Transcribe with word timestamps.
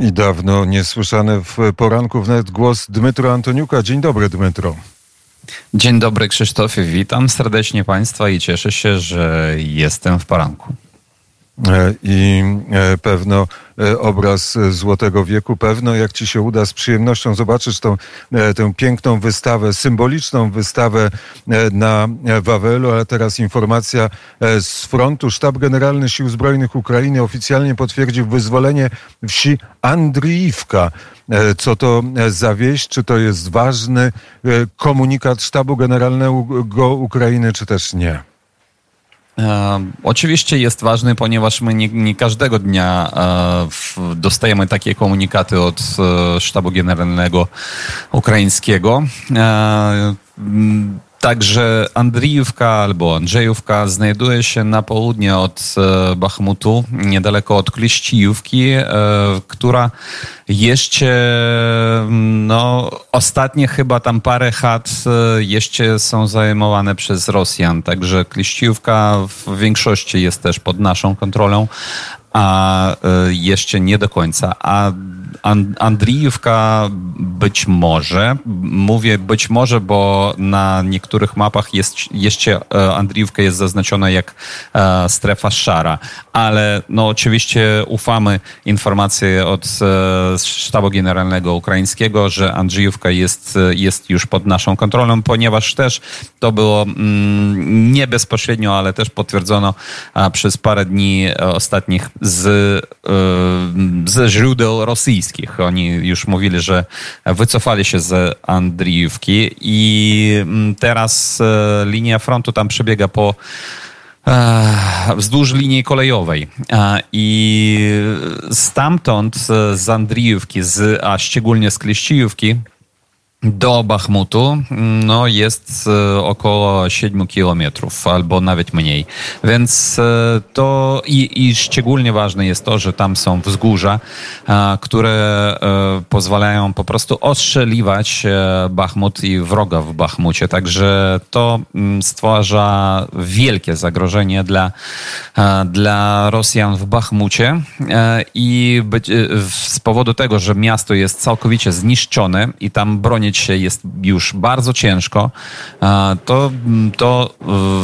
I 0.00 0.12
dawno 0.12 0.64
niesłyszany 0.64 1.40
w 1.40 1.56
poranku 1.76 2.22
wnet 2.22 2.50
głos 2.50 2.86
Dmytro 2.88 3.32
Antoniuka. 3.32 3.82
Dzień 3.82 4.00
dobry, 4.00 4.28
Dmytro. 4.28 4.76
Dzień 5.74 5.98
dobry, 6.00 6.28
Krzysztofie. 6.28 6.84
Witam 6.84 7.28
serdecznie 7.28 7.84
Państwa 7.84 8.28
i 8.28 8.40
cieszę 8.40 8.72
się, 8.72 8.98
że 8.98 9.54
jestem 9.58 10.18
w 10.18 10.26
poranku. 10.26 10.74
E, 11.58 11.94
I 12.02 12.44
e, 12.70 12.98
pewno 12.98 13.46
e, 13.78 13.98
obraz 13.98 14.58
Złotego 14.70 15.24
Wieku, 15.24 15.56
pewno 15.56 15.94
jak 15.94 16.12
ci 16.12 16.26
się 16.26 16.40
uda 16.40 16.66
z 16.66 16.72
przyjemnością 16.72 17.34
zobaczyć 17.34 17.80
tą, 17.80 17.96
tę 18.56 18.72
piękną 18.76 19.20
wystawę, 19.20 19.74
symboliczną 19.74 20.50
wystawę 20.50 21.10
na 21.72 22.08
Wawelu, 22.42 22.90
ale 22.90 23.06
teraz 23.06 23.38
informacja 23.38 24.10
z 24.40 24.84
frontu. 24.84 25.30
Sztab 25.30 25.58
Generalny 25.58 26.08
Sił 26.08 26.28
Zbrojnych 26.28 26.76
Ukrainy 26.76 27.22
oficjalnie 27.22 27.74
potwierdził 27.74 28.26
wyzwolenie 28.26 28.90
wsi 29.28 29.58
Andriiwka. 29.82 30.90
Co 31.58 31.76
to 31.76 32.02
za 32.28 32.54
wieść? 32.54 32.88
Czy 32.88 33.04
to 33.04 33.18
jest 33.18 33.50
ważny 33.50 34.12
komunikat 34.76 35.42
Sztabu 35.42 35.76
Generalnego 35.76 36.94
Ukrainy, 36.94 37.52
czy 37.52 37.66
też 37.66 37.94
nie? 37.94 38.33
E, 39.38 39.80
oczywiście 40.02 40.58
jest 40.58 40.82
ważny, 40.82 41.14
ponieważ 41.14 41.60
my 41.60 41.74
nie, 41.74 41.88
nie 41.88 42.14
każdego 42.14 42.58
dnia 42.58 43.10
e, 43.16 44.14
dostajemy 44.16 44.66
takie 44.66 44.94
komunikaty 44.94 45.60
od 45.60 45.80
e, 46.36 46.40
sztabu 46.40 46.70
generalnego 46.70 47.48
ukraińskiego. 48.12 49.02
Także 51.24 51.86
Andrijówka 51.94 52.70
albo 52.70 53.16
Andrzejówka 53.16 53.86
znajduje 53.86 54.42
się 54.42 54.64
na 54.64 54.82
południe 54.82 55.36
od 55.36 55.74
e, 56.12 56.16
Bachmutu, 56.16 56.84
niedaleko 56.92 57.56
od 57.56 57.70
Kliścijówki, 57.70 58.70
e, 58.70 58.86
która 59.46 59.90
jeszcze, 60.48 61.10
no, 62.10 62.90
ostatnie 63.12 63.68
chyba 63.68 64.00
tam 64.00 64.20
parę 64.20 64.52
chat 64.52 64.90
e, 65.06 65.42
jeszcze 65.42 65.98
są 65.98 66.26
zajmowane 66.26 66.94
przez 66.94 67.28
Rosjan. 67.28 67.82
Także 67.82 68.24
Kliścijówka 68.24 69.18
w 69.28 69.58
większości 69.58 70.22
jest 70.22 70.42
też 70.42 70.60
pod 70.60 70.80
naszą 70.80 71.16
kontrolą, 71.16 71.68
a 72.32 72.96
jeszcze 73.28 73.80
nie 73.80 73.98
do 73.98 74.08
końca. 74.08 74.54
A 74.60 74.92
Andrijówka 75.78 76.88
być 77.16 77.66
może, 77.66 78.36
mówię 78.62 79.18
być 79.18 79.50
może, 79.50 79.80
bo 79.80 80.34
na 80.38 80.82
niektórych 80.82 81.36
mapach 81.36 81.74
jest 81.74 81.96
jeszcze 82.12 82.60
e, 82.74 82.94
Andrijówka 82.94 83.42
jest 83.42 83.56
zaznaczona 83.56 84.10
jak 84.10 84.34
e, 84.74 85.08
strefa 85.08 85.50
szara, 85.50 85.98
ale 86.32 86.82
no 86.88 87.08
oczywiście 87.08 87.84
ufamy 87.88 88.40
informacji 88.64 89.38
od 89.38 89.64
e, 90.34 90.38
sztabu 90.38 90.90
generalnego 90.90 91.54
ukraińskiego, 91.54 92.28
że 92.28 92.54
Andrzejówka 92.54 93.10
jest, 93.10 93.58
jest 93.70 94.10
już 94.10 94.26
pod 94.26 94.46
naszą 94.46 94.76
kontrolą, 94.76 95.22
ponieważ 95.22 95.74
też 95.74 96.00
to 96.38 96.52
było 96.52 96.82
mm, 96.82 97.92
nie 97.92 98.06
bezpośrednio, 98.06 98.78
ale 98.78 98.92
też 98.92 99.10
potwierdzono 99.10 99.74
przez 100.32 100.56
parę 100.56 100.84
dni 100.84 101.28
ostatnich 101.38 102.10
z, 102.20 102.86
ze 104.06 104.28
źródeł 104.28 104.84
rosyjskich 104.84 105.33
Oni 105.58 105.86
już 105.86 106.26
mówili, 106.26 106.60
że 106.60 106.84
wycofali 107.26 107.84
się 107.84 108.00
z 108.00 108.38
Andrijówki 108.42 109.50
i 109.60 110.38
mm, 110.42 110.74
teraz 110.74 111.40
e, 111.40 111.84
linia 111.86 112.18
frontu 112.18 112.52
tam 112.52 112.68
przebiega 112.68 113.08
po 113.08 113.34
e, 114.26 115.16
wzdłuż 115.16 115.54
linii 115.54 115.84
kolejowej. 115.84 116.48
E, 116.72 117.00
I 117.12 117.78
stamtąd 118.50 119.36
z 119.74 119.88
Andrijówki, 119.88 120.62
z, 120.62 121.04
a 121.04 121.18
szczególnie 121.18 121.70
z 121.70 121.78
Kleścijówki, 121.78 122.56
do 123.44 123.84
Bachmutu 123.84 124.62
no, 125.04 125.26
jest 125.26 125.88
e, 126.16 126.18
około 126.18 126.90
7 126.90 127.26
kilometrów 127.26 128.06
albo 128.06 128.40
nawet 128.40 128.74
mniej. 128.74 129.06
Więc 129.44 129.98
e, 129.98 130.40
to 130.52 131.02
i, 131.06 131.48
i 131.48 131.54
szczególnie 131.54 132.12
ważne 132.12 132.46
jest 132.46 132.64
to, 132.64 132.78
że 132.78 132.92
tam 132.92 133.16
są 133.16 133.40
wzgórza, 133.40 134.00
e, 134.48 134.78
które 134.80 135.14
pozwalają 136.08 136.72
po 136.74 136.84
prostu 136.84 137.18
ostrzeliwać 137.20 138.26
Bachmut 138.70 139.24
i 139.24 139.38
wroga 139.38 139.80
w 139.80 139.92
Bachmucie. 139.92 140.48
Także 140.48 141.20
to 141.30 141.60
mm, 141.74 142.02
stwarza 142.02 143.06
wielkie 143.12 143.76
zagrożenie 143.76 144.44
dla, 144.44 144.72
dla 145.64 146.30
Rosjan 146.30 146.76
w 146.76 146.86
Bachmucie 146.86 147.60
i 148.34 148.82
z 149.48 149.80
powodu 149.80 150.14
tego, 150.14 150.38
że 150.38 150.54
miasto 150.54 150.94
jest 150.94 151.20
całkowicie 151.20 151.72
zniszczone 151.72 152.48
i 152.60 152.70
tam 152.70 152.98
bronić 152.98 153.33
jest 153.48 153.80
już 154.02 154.32
bardzo 154.32 154.72
ciężko, 154.72 155.30
to, 156.24 156.50
to 156.96 157.34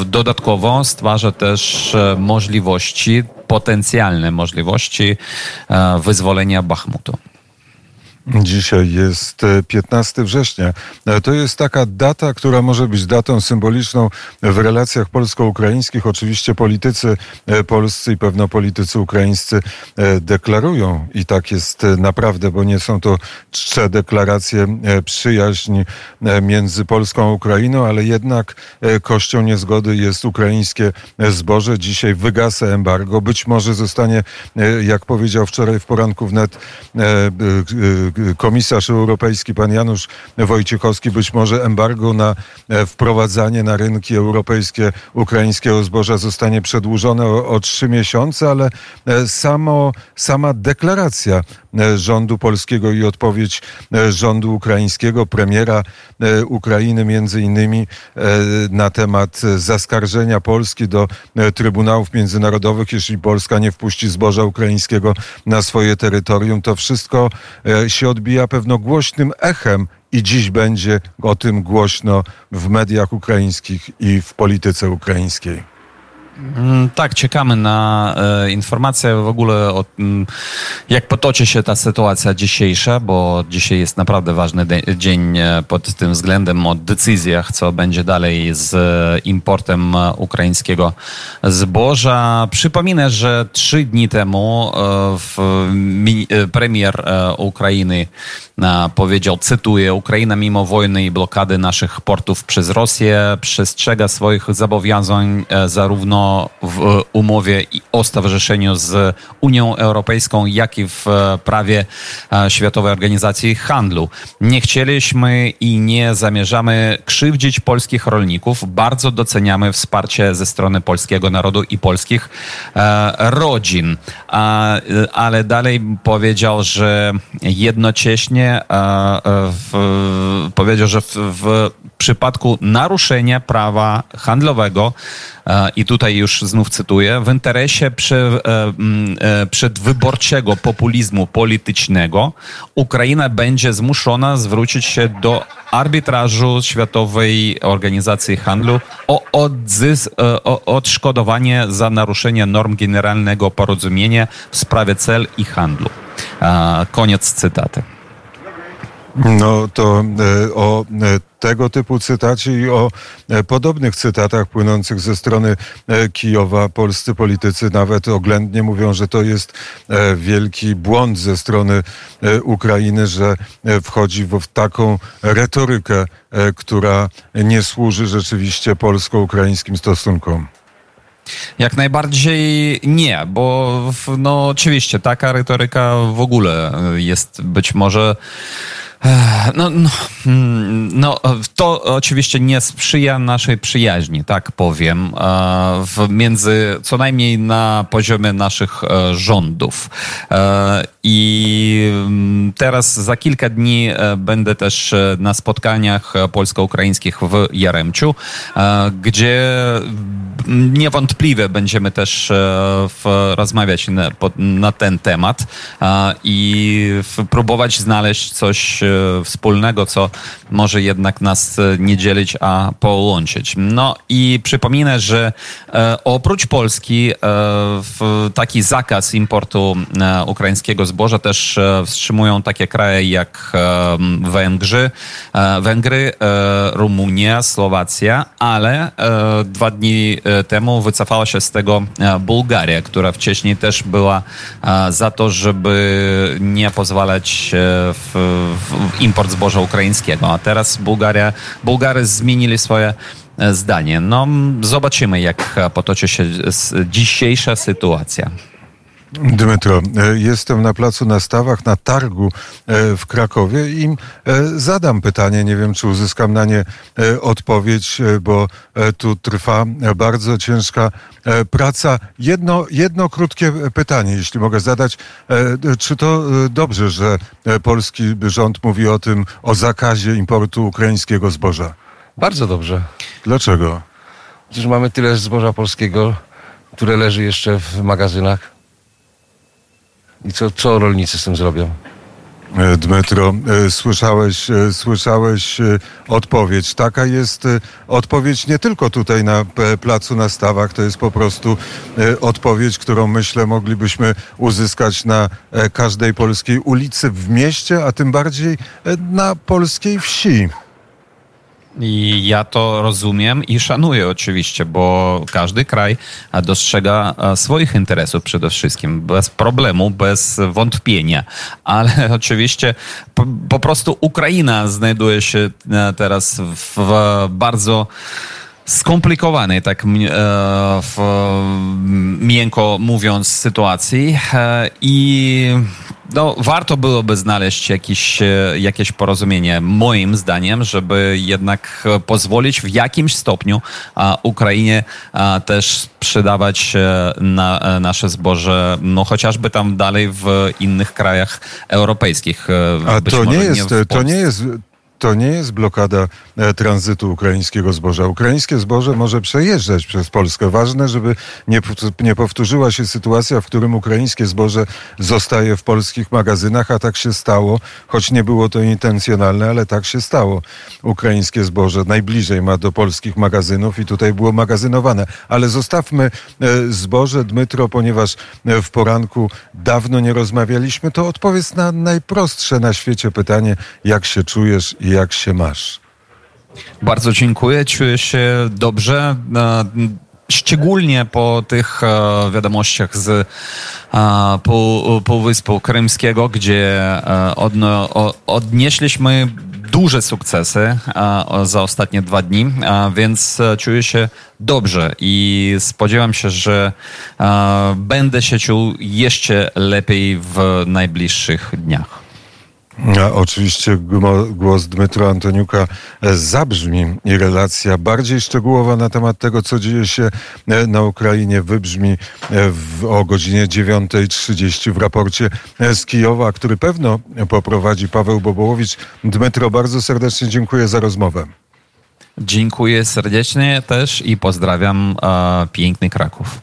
dodatkowo 0.07 0.85
stwarza 0.85 1.33
też 1.33 1.95
e, 1.95 2.17
możliwości, 2.19 3.23
potencjalne 3.47 4.31
możliwości 4.31 5.17
e, 5.69 6.01
wyzwolenia 6.05 6.63
Bachmutu. 6.63 7.30
Dzisiaj 8.27 8.93
jest 8.93 9.43
15 9.69 10.23
e, 10.23 10.25
września. 10.25 10.73
E, 11.07 11.21
to 11.21 11.33
jest 11.33 11.59
taka 11.59 11.87
data, 11.87 12.35
która 12.35 12.63
może 12.63 12.89
być 12.89 13.07
datą 13.07 13.41
symboliczną 13.41 14.11
w 14.43 14.59
relacjach 14.59 15.09
polsko-ukraińskich. 15.09 16.07
Oczywiście 16.07 16.55
politycy 16.55 17.17
e, 17.47 17.65
polscy 17.65 18.13
i 18.13 18.17
pewno 18.17 18.49
politycy 18.49 18.99
ukraińscy 18.99 19.61
deklarują 20.21 21.09
i 21.15 21.27
tak 21.27 21.51
jest 21.51 21.83
naprawdę, 21.99 22.51
bo 22.51 22.65
nie 22.65 22.81
są 22.81 23.01
to 23.01 23.19
czcze 23.51 23.89
deklaracje 23.89 24.81
przyjaźni 25.05 25.85
między 26.43 26.85
Polską 26.85 27.29
a 27.29 27.33
Ukrainą, 27.33 27.87
ale 27.87 28.05
jednak 28.05 28.55
kością 29.03 29.43
niezgody 29.43 29.97
jest 29.97 30.25
ukraińskie 30.25 30.93
zboże. 31.19 31.79
Dzisiaj 31.79 32.15
wygasa 32.15 32.67
embargo. 32.67 33.21
Być 33.21 33.47
może 33.47 33.75
zostanie, 33.75 34.25
jak 34.83 35.07
powiedział 35.07 35.47
wczoraj 35.47 35.81
w 35.81 35.85
poranku 35.85 36.27
wnet 36.27 36.59
komisarz 38.37 38.91
europejski, 38.91 39.55
pan 39.55 39.73
Janusz 39.73 40.09
Wojciechowski, 40.39 41.11
być 41.11 41.33
może 41.33 41.65
embargo 41.65 42.13
na 42.13 42.35
e, 42.69 42.87
wprowadzanie 42.87 43.63
na 43.63 43.77
rynki 43.77 44.17
europejskie 44.17 44.93
ukraińskiego 45.15 45.85
zboża 45.85 46.19
zostanie 46.19 46.63
przedłużone 46.63 47.27
o, 47.27 47.49
o 47.49 47.61
trzy 47.61 47.89
miesiące, 47.89 48.51
ale 48.51 48.71
e, 49.07 49.29
samo, 49.29 49.93
sama 50.17 50.55
deklaracja 50.55 51.41
rządu 51.97 52.39
polskiego 52.39 52.93
i 52.93 53.05
odpowiedź 53.05 53.63
rządu 54.09 54.55
ukraińskiego, 54.55 55.27
premiera 55.27 55.83
Ukrainy 56.47 57.05
między 57.05 57.41
innymi 57.41 57.87
na 58.71 58.91
temat 58.91 59.41
zaskarżenia 59.57 60.41
Polski 60.41 60.89
do 60.89 61.09
Trybunałów 61.55 62.13
Międzynarodowych, 62.13 62.93
jeśli 62.93 63.19
Polska 63.19 63.59
nie 63.59 63.73
wpuści 63.73 64.09
zboża 64.09 64.45
ukraińskiego 64.45 65.15
na 65.47 65.63
swoje 65.63 65.97
terytorium, 65.97 66.63
to 66.63 66.77
wszystko 66.77 67.31
się 67.89 68.09
odbija 68.09 68.49
pewno 68.49 68.79
głośnym 68.79 69.33
echem 69.41 69.89
i 70.13 70.23
dziś 70.23 70.51
będzie 70.51 71.01
o 71.23 71.37
tym 71.37 71.63
głośno 71.63 72.25
w 72.53 72.69
mediach 72.69 73.13
ukraińskich 73.13 73.91
i 74.01 74.23
w 74.23 74.35
polityce 74.35 74.91
ukraińskiej. 74.91 75.63
Mm, 76.41 76.91
tak, 76.95 77.15
czekamy 77.15 77.57
na 77.57 78.15
e, 78.45 78.51
informacje 78.51 79.15
w 79.17 79.27
ogóle 79.29 79.55
o 79.55 79.85
m, 79.99 80.27
jak 80.89 81.09
potoczy 81.09 81.47
się 81.47 81.63
ta 81.63 81.77
sytuacja 81.77 82.35
dzisiejsza, 82.35 83.01
bo 83.01 83.45
dzisiaj 83.49 83.79
jest 83.79 83.97
naprawdę 83.97 84.35
ważny 84.35 84.67
de- 84.67 84.83
dzień 84.97 85.39
e, 85.39 85.63
pod 85.69 85.95
tym 85.95 86.13
względem 86.13 86.67
o 86.67 86.75
decyzjach, 86.75 87.53
co 87.53 87.73
będzie 87.73 88.05
dalej 88.05 88.49
z 88.55 88.77
importem 89.27 89.95
ukraińskiego 90.17 90.93
zboża. 91.43 92.49
Przypominę, 92.51 93.11
że 93.11 93.47
trzy 93.53 93.85
dni 93.85 94.09
temu 94.09 94.73
e, 94.75 94.79
w, 95.19 95.39
mi, 95.75 96.27
e, 96.31 96.47
premier 96.47 96.95
e, 97.05 97.35
Ukrainy 97.35 98.07
e, 98.07 98.50
powiedział, 98.95 99.37
cytuję, 99.37 99.95
Ukraina 99.95 100.37
mimo 100.37 100.65
wojny 100.65 101.05
i 101.05 101.11
blokady 101.11 101.59
naszych 101.59 102.01
portów 102.01 102.45
przez 102.45 102.71
Rosję 102.71 103.39
przestrzega 103.41 104.09
swoich 104.09 104.55
zobowiązań 104.55 105.45
zarówno 105.67 106.51
w 106.63 107.03
umowie 107.13 107.65
o 107.93 108.05
stowarzyszeniu 108.05 108.75
z 108.75 109.17
Unią 109.41 109.77
Europejską, 109.77 110.47
jak 110.47 110.79
i 110.79 110.89
w 110.89 111.07
prawie 111.45 111.85
e, 112.33 112.51
Światowej 112.51 112.93
Organizacji 112.93 113.55
Handlu. 113.55 114.09
Nie 114.41 114.61
chcieliśmy 114.61 115.51
i 115.51 115.79
nie 115.79 116.15
zamierzamy 116.15 116.99
krzywdzić 117.05 117.61
polskich 117.61 118.07
rolników. 118.07 118.75
Bardzo 118.75 119.11
doceniamy 119.11 119.73
wsparcie 119.73 120.35
ze 120.35 120.47
strony 120.47 120.81
polskiego 120.81 121.31
narodu 121.31 121.63
i 121.63 121.79
polskich 121.79 122.29
e, 122.77 123.31
rodzin. 123.31 123.97
Ale 125.13 125.45
dalej 125.45 125.81
powiedział, 126.03 126.63
że 126.63 127.13
jednocześnie 127.43 128.50
e, 128.51 129.53
powiedział, 130.55 130.89
że 130.89 131.01
w, 131.01 131.15
w 131.15 131.71
przypadku 131.99 132.59
naruszenia 132.61 133.41
prawa 133.41 134.03
handlowego 134.19 134.93
i 135.77 135.85
tutaj 135.85 136.17
już 136.17 136.43
znów 136.43 136.71
cytuję, 136.71 137.21
w 137.21 137.33
interesie 137.33 137.91
przy, 137.91 138.41
przedwyborczego 139.51 140.57
populizmu 140.57 141.27
politycznego 141.27 142.33
Ukraina 142.75 143.29
będzie 143.29 143.73
zmuszona 143.73 144.37
zwrócić 144.37 144.85
się 144.85 145.09
do 145.09 145.45
arbitrażu 145.71 146.63
Światowej 146.63 147.61
Organizacji 147.63 148.37
Handlu 148.37 148.81
o, 149.09 149.23
odzys, 149.33 150.09
o 150.45 150.65
odszkodowanie 150.65 151.65
za 151.69 151.91
naruszenie 151.91 152.47
norm 152.47 152.77
generalnego 152.77 153.51
porozumienia 153.51 154.29
w 154.51 154.57
sprawie 154.57 154.95
cel 154.95 155.27
i 155.39 155.45
handlu. 155.45 155.91
Koniec 156.93 157.33
cytaty. 157.33 157.83
No 159.17 159.69
to 159.69 160.05
e, 160.21 160.55
o 160.55 160.85
e, 161.03 161.21
tego 161.39 161.71
typu 161.71 161.99
cytacie 161.99 162.61
i 162.61 162.69
o 162.69 162.91
e, 163.29 163.45
podobnych 163.45 163.97
cytatach 163.97 164.47
płynących 164.47 165.01
ze 165.01 165.17
strony 165.17 165.57
Kijowa 166.13 166.69
polscy 166.69 167.15
politycy 167.15 167.71
nawet 167.73 168.09
oględnie 168.09 168.63
mówią, 168.63 168.93
że 168.93 169.09
to 169.09 169.23
jest 169.23 169.53
wielki 170.17 170.75
błąd 170.75 171.19
ze 171.19 171.37
strony 171.37 171.83
Ukrainy, 172.45 173.07
że 173.07 173.35
wchodzi 173.83 174.25
w 174.25 174.47
taką 174.47 174.99
retorykę, 175.23 176.05
która 176.57 177.09
nie 177.35 177.63
służy 177.63 178.07
rzeczywiście 178.07 178.77
polsko-ukraińskim 178.77 179.77
stosunkom. 179.77 180.47
Jak 181.59 181.77
najbardziej 181.77 182.81
nie, 182.83 183.27
bo 183.27 183.93
no 184.19 184.49
oczywiście 184.49 184.99
taka 184.99 185.33
retoryka 185.33 185.95
w 186.15 186.21
ogóle 186.21 186.73
jest 186.97 187.43
być 187.43 187.75
może 187.75 188.17
no, 189.55 189.71
no, 189.71 189.91
mm, 190.27 191.01
no, 191.01 191.21
to 191.55 191.83
oczywiście 191.83 192.41
nie 192.41 192.61
sprzyja 192.61 193.19
naszej 193.19 193.59
przyjaźni, 193.59 194.25
tak 194.25 194.53
powiem, 194.53 195.13
w, 195.87 196.07
między 196.09 196.77
co 196.83 196.99
najmniej 196.99 197.39
na 197.39 197.87
poziomie 197.91 198.33
naszych 198.33 198.85
e, 198.85 199.15
rządów. 199.15 199.91
E, 200.31 200.85
I 201.03 201.93
mm, 202.07 202.53
teraz 202.53 203.01
za 203.01 203.17
kilka 203.17 203.49
dni 203.49 203.89
e, 203.89 204.17
będę 204.17 204.55
też 204.55 204.95
na 205.19 205.35
spotkaniach 205.35 206.15
polsko-ukraińskich 206.33 207.19
w 207.23 207.47
Jaremciu, 207.53 208.15
gdzie 209.03 209.53
niewątpliwie 210.49 211.49
będziemy 211.49 211.91
też 211.91 212.33
rozmawiać 213.35 213.89
na, 213.89 214.11
na 214.37 214.73
ten 214.73 214.99
temat 214.99 215.47
i 216.25 216.91
próbować 217.31 217.79
znaleźć 217.79 218.33
coś 218.33 218.83
wspólnego, 219.25 219.87
co 219.87 220.11
może 220.51 220.83
jednak 220.83 221.21
nas 221.21 221.59
e, 221.59 221.77
nie 221.79 221.97
dzielić, 221.97 222.37
a 222.41 222.73
połączyć. 222.81 223.55
No 223.57 223.97
i 224.09 224.41
przypominę, 224.43 225.01
że 225.01 225.33
e, 225.73 225.99
oprócz 226.05 226.47
Polski 226.47 227.13
e, 227.13 227.17
taki 228.35 228.63
zakaz 228.63 229.15
importu 229.15 229.77
ukraińskiego 230.27 230.87
zboża 230.87 231.19
też 231.19 231.59
wstrzymują 231.87 232.43
takie 232.43 232.67
kraje 232.67 233.11
jak 233.11 233.53
Węgrzy, 234.21 234.91
Węgry, 235.61 236.13
Rumunia, 236.73 237.43
Słowacja, 237.43 238.27
ale 238.39 238.91
dwa 239.45 239.71
dni 239.71 240.19
temu 240.49 240.83
wycofała 240.83 241.27
się 241.27 241.41
z 241.41 241.51
tego 241.51 241.83
Bułgaria, 242.21 242.83
która 242.83 243.13
wcześniej 243.13 243.57
też 243.57 243.83
była 243.83 244.23
za 244.91 245.11
to, 245.11 245.31
żeby 245.31 246.37
nie 246.41 246.71
pozwalać 246.71 247.51
w, 247.53 248.11
w 248.71 248.80
import 249.01 249.31
zboża 249.31 249.61
ukraińskiego. 249.61 250.33
A 250.33 250.39
teraz 250.39 250.77
Bułgaria, 250.77 251.33
Bułgary 251.65 252.07
zmienili 252.07 252.59
swoje 252.59 252.95
e, 253.39 253.55
zdanie. 253.55 254.01
No, 254.01 254.27
zobaczymy, 254.61 255.21
jak 255.21 255.57
potoczy 255.75 256.09
się 256.09 256.27
dzisiejsza 256.91 257.57
sytuacja. 257.57 258.31
Dmytro, 259.13 259.83
e, 259.97 260.19
jestem 260.19 260.63
na 260.63 260.75
placu 260.75 261.05
na 261.05 261.21
stawach, 261.21 261.67
na 261.67 261.77
targu 261.77 262.29
e, 262.67 262.97
w 262.97 263.07
Krakowie 263.07 263.71
i 263.71 263.97
zadam 264.57 265.01
pytanie, 265.01 265.45
nie 265.45 265.57
wiem 265.57 265.75
czy 265.75 265.87
uzyskam 265.87 266.33
na 266.33 266.45
nie 266.45 266.65
odpowiedź, 267.21 268.03
bo 268.21 268.49
tu 268.97 269.17
trwa 269.17 269.65
bardzo 269.97 270.39
ciężka 270.39 270.91
praca. 271.51 271.99
Jedno, 272.19 272.67
jedno 272.71 273.09
krótkie 273.09 273.53
pytanie, 273.75 274.13
jeśli 274.13 274.41
mogę 274.41 274.61
zadać. 274.61 274.99
Czy 275.79 275.97
to 275.97 276.23
dobrze, 276.51 276.91
że 276.91 277.19
polski 277.63 278.05
rząd 278.23 278.65
mówi 278.65 278.89
o 278.89 278.99
tym, 278.99 279.27
o 279.43 279.55
zakazie 279.55 280.15
importu 280.15 280.67
ukraińskiego 280.67 281.31
zboża? 281.31 281.75
Bardzo 282.17 282.47
dobrze. 282.47 282.83
Dlaczego? 283.25 283.83
Przecież 284.51 284.67
mamy 284.67 284.91
tyle 284.91 285.17
zboża 285.17 285.53
polskiego, 285.53 286.15
które 286.77 286.97
leży 286.97 287.23
jeszcze 287.23 287.59
w 287.59 287.83
magazynach. 287.83 288.60
I 290.25 290.33
co, 290.33 290.51
co 290.51 290.79
rolnicy 290.79 291.19
z 291.19 291.25
tym 291.25 291.37
zrobią? 291.37 291.71
E, 292.57 292.77
Dmytro, 292.77 293.35
e, 293.67 293.71
słyszałeś, 293.71 294.51
e, 294.51 294.73
słyszałeś 294.73 295.59
odpowiedź. 296.09 296.75
Taka 296.75 297.07
jest 297.07 297.45
odpowiedź 297.89 298.47
nie 298.47 298.59
tylko 298.59 298.91
tutaj 298.91 299.25
na 299.25 299.45
placu 299.81 300.17
na 300.17 300.29
stawach, 300.29 300.73
to 300.73 300.83
jest 300.83 300.97
po 300.97 301.11
prostu 301.11 301.57
odpowiedź, 302.21 302.79
którą 302.79 303.07
myślę 303.07 303.47
moglibyśmy 303.47 304.15
uzyskać 304.39 305.05
na 305.05 305.29
każdej 305.73 306.15
polskiej 306.15 306.59
ulicy 306.59 307.11
w 307.11 307.29
mieście, 307.29 307.85
a 307.85 307.93
tym 307.93 308.13
bardziej 308.13 308.59
na 309.13 309.37
polskiej 309.37 310.01
wsi. 310.01 310.49
I 311.81 312.27
ja 312.27 312.45
to 312.45 312.83
rozumiem 312.83 313.45
i 313.45 313.61
szanuję 313.61 314.09
oczywiście, 314.09 314.65
bo 314.65 315.25
każdy 315.33 315.65
kraj 315.65 315.97
dostrzega 316.43 317.15
swoich 317.35 317.75
interesów 317.75 318.23
przede 318.23 318.51
wszystkim, 318.51 319.01
bez 319.01 319.31
problemu, 319.31 319.91
bez 319.91 320.41
wątpienia. 320.53 321.25
Ale 321.65 321.93
oczywiście 322.19 322.75
po, 323.15 323.27
po 323.49 323.61
prostu 323.61 323.97
Ukraina 324.01 324.69
znajduje 324.69 325.23
się 325.23 325.51
e, 325.71 325.93
teraz 325.93 326.41
w 326.41 326.79
bardzo 327.31 327.87
skomplikowanej, 328.71 329.63
tak 329.63 329.85
e, 329.85 329.87
w, 330.83 330.99
miękko 332.21 332.77
mówiąc, 332.81 333.29
sytuacji 333.29 334.19
e, 334.35 334.71
i 334.81 335.55
no, 336.15 336.35
warto 336.39 336.77
byłoby 336.77 337.17
znaleźć 337.17 337.71
jakieś, 337.71 338.23
e, 338.23 338.27
jakieś 338.59 338.93
porozumienie, 338.93 339.61
moim 339.61 340.17
zdaniem, 340.17 340.65
żeby 340.65 341.17
jednak 341.21 341.89
pozwolić 342.07 342.61
w 342.61 342.69
jakimś 342.69 343.17
stopniu 343.17 343.63
Ukrainie 344.23 344.85
też 345.47 345.79
sprzedawać 345.79 346.75
na, 347.21 347.81
nasze 347.81 348.09
zboże, 348.09 348.79
no 348.83 349.05
chociażby 349.05 349.51
tam 349.51 349.77
dalej 349.77 350.09
w 350.13 350.51
innych 350.61 350.95
krajach 350.95 351.41
europejskich. 351.69 352.49
A 352.87 353.01
to 353.01 353.25
nie, 353.25 353.37
jest, 353.37 353.75
to 353.89 354.03
nie 354.03 354.15
jest 354.15 354.45
to 355.01 355.15
nie 355.15 355.27
jest 355.27 355.53
blokada 355.53 356.09
e, 356.37 356.55
tranzytu 356.55 357.13
ukraińskiego 357.13 357.73
zboża. 357.73 358.07
Ukraińskie 358.07 358.59
zboże 358.59 358.93
może 358.93 359.21
przejeżdżać 359.21 359.87
przez 359.87 360.11
Polskę. 360.11 360.51
Ważne, 360.51 360.89
żeby 360.89 361.17
nie, 361.49 361.61
nie 362.01 362.15
powtórzyła 362.15 362.71
się 362.71 362.87
sytuacja, 362.87 363.41
w 363.41 363.47
którym 363.47 363.75
ukraińskie 363.75 364.27
zboże 364.27 364.67
zostaje 364.99 365.57
w 365.57 365.63
polskich 365.63 366.13
magazynach, 366.13 366.71
a 366.71 366.79
tak 366.79 366.97
się 366.97 367.13
stało, 367.13 367.61
choć 367.87 368.11
nie 368.11 368.25
było 368.25 368.49
to 368.49 368.63
intencjonalne, 368.63 369.51
ale 369.51 369.67
tak 369.67 369.85
się 369.85 370.01
stało. 370.01 370.43
Ukraińskie 370.83 371.45
zboże 371.45 371.85
najbliżej 371.87 372.43
ma 372.43 372.59
do 372.59 372.73
polskich 372.73 373.17
magazynów 373.17 373.79
i 373.79 373.87
tutaj 373.87 374.15
było 374.15 374.33
magazynowane. 374.33 375.07
Ale 375.29 375.49
zostawmy 375.49 376.05
e, 376.05 376.11
zboże, 376.69 377.25
Dmytro, 377.25 377.69
ponieważ 377.69 378.17
e, 378.47 378.63
w 378.63 378.71
poranku 378.71 379.31
dawno 379.55 380.01
nie 380.01 380.13
rozmawialiśmy, 380.13 380.91
to 380.91 381.09
odpowiedz 381.09 381.55
na 381.55 381.73
najprostsze 381.73 382.61
na 382.61 382.73
świecie 382.73 383.11
pytanie, 383.11 383.57
jak 383.85 384.05
się 384.05 384.25
czujesz 384.25 384.77
i 384.81 384.90
jak 384.91 385.13
się 385.13 385.35
masz? 385.35 385.81
Bardzo 386.83 387.13
dziękuję, 387.13 387.65
czuję 387.65 387.99
się 387.99 388.49
dobrze. 388.51 389.17
E, 389.37 389.65
szczególnie 390.31 391.05
po 391.05 391.43
tych 391.49 391.83
e, 391.85 392.31
wiadomościach 392.31 392.97
z 392.97 393.09
e, 393.95 394.39
Półwyspu 395.05 395.61
Krymskiego, 395.61 396.29
gdzie 396.29 396.81
odnieśliśmy 398.27 399.29
duże 399.73 400.03
sukcesy 400.03 400.79
za 401.43 401.63
ostatnie 401.63 402.03
dwa 402.03 402.23
dni, 402.23 402.53
więc 402.95 403.39
czuję 403.59 403.83
się 403.83 404.09
dobrze 404.41 404.93
i 405.01 405.57
spodziewam 405.59 406.15
się, 406.15 406.31
że 406.31 406.73
będę 407.77 408.23
się 408.23 408.39
czuł 408.39 408.75
jeszcze 408.81 409.51
lepiej 409.55 410.19
w 410.19 410.65
najbliższych 410.67 411.51
dniach. 411.59 412.10
A 413.01 413.13
oczywiście 413.13 413.77
głos 414.31 414.67
Dmytro 414.67 415.11
Antoniuka 415.11 415.67
e, 416.03 416.17
zabrzmi 416.17 416.97
i 417.05 417.19
relacja 417.19 417.79
bardziej 417.79 418.21
szczegółowa 418.21 418.77
na 418.77 418.91
temat 418.91 419.19
tego, 419.19 419.43
co 419.43 419.59
dzieje 419.59 419.87
się 419.87 420.11
e, 420.49 420.67
na 420.67 420.83
Ukrainie, 420.83 421.43
wybrzmi 421.43 421.91
e, 421.91 421.97
w, 422.51 422.85
o 422.85 423.05
godzinie 423.05 423.47
9.30 423.47 424.73
w 424.73 424.77
raporcie 424.77 425.31
z 425.75 425.87
Kijowa, 425.87 426.33
który 426.33 426.57
pewno 426.57 426.99
poprowadzi 427.29 427.89
Paweł 427.89 428.21
Bobołowicz. 428.21 428.77
Dmytro, 429.05 429.51
bardzo 429.51 429.83
serdecznie 429.83 430.29
dziękuję 430.29 430.69
za 430.69 430.81
rozmowę. 430.81 431.27
Dziękuję 432.19 432.85
serdecznie 432.85 433.63
też 433.67 434.03
i 434.07 434.17
pozdrawiam 434.17 434.97
e, 435.03 435.47
piękny 435.53 435.91
Kraków. 435.91 436.41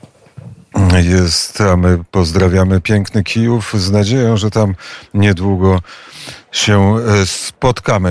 Jest, 1.04 1.62
a 1.62 1.78
my 1.78 2.00
pozdrawiamy 2.12 2.82
piękny 2.82 3.24
Kijów 3.24 3.74
z 3.78 3.92
nadzieją, 3.92 4.38
że 4.38 4.52
tam 4.52 4.76
niedługo 5.14 5.82
się 6.52 6.96
e, 6.98 7.26
spotkamy. 7.26 8.06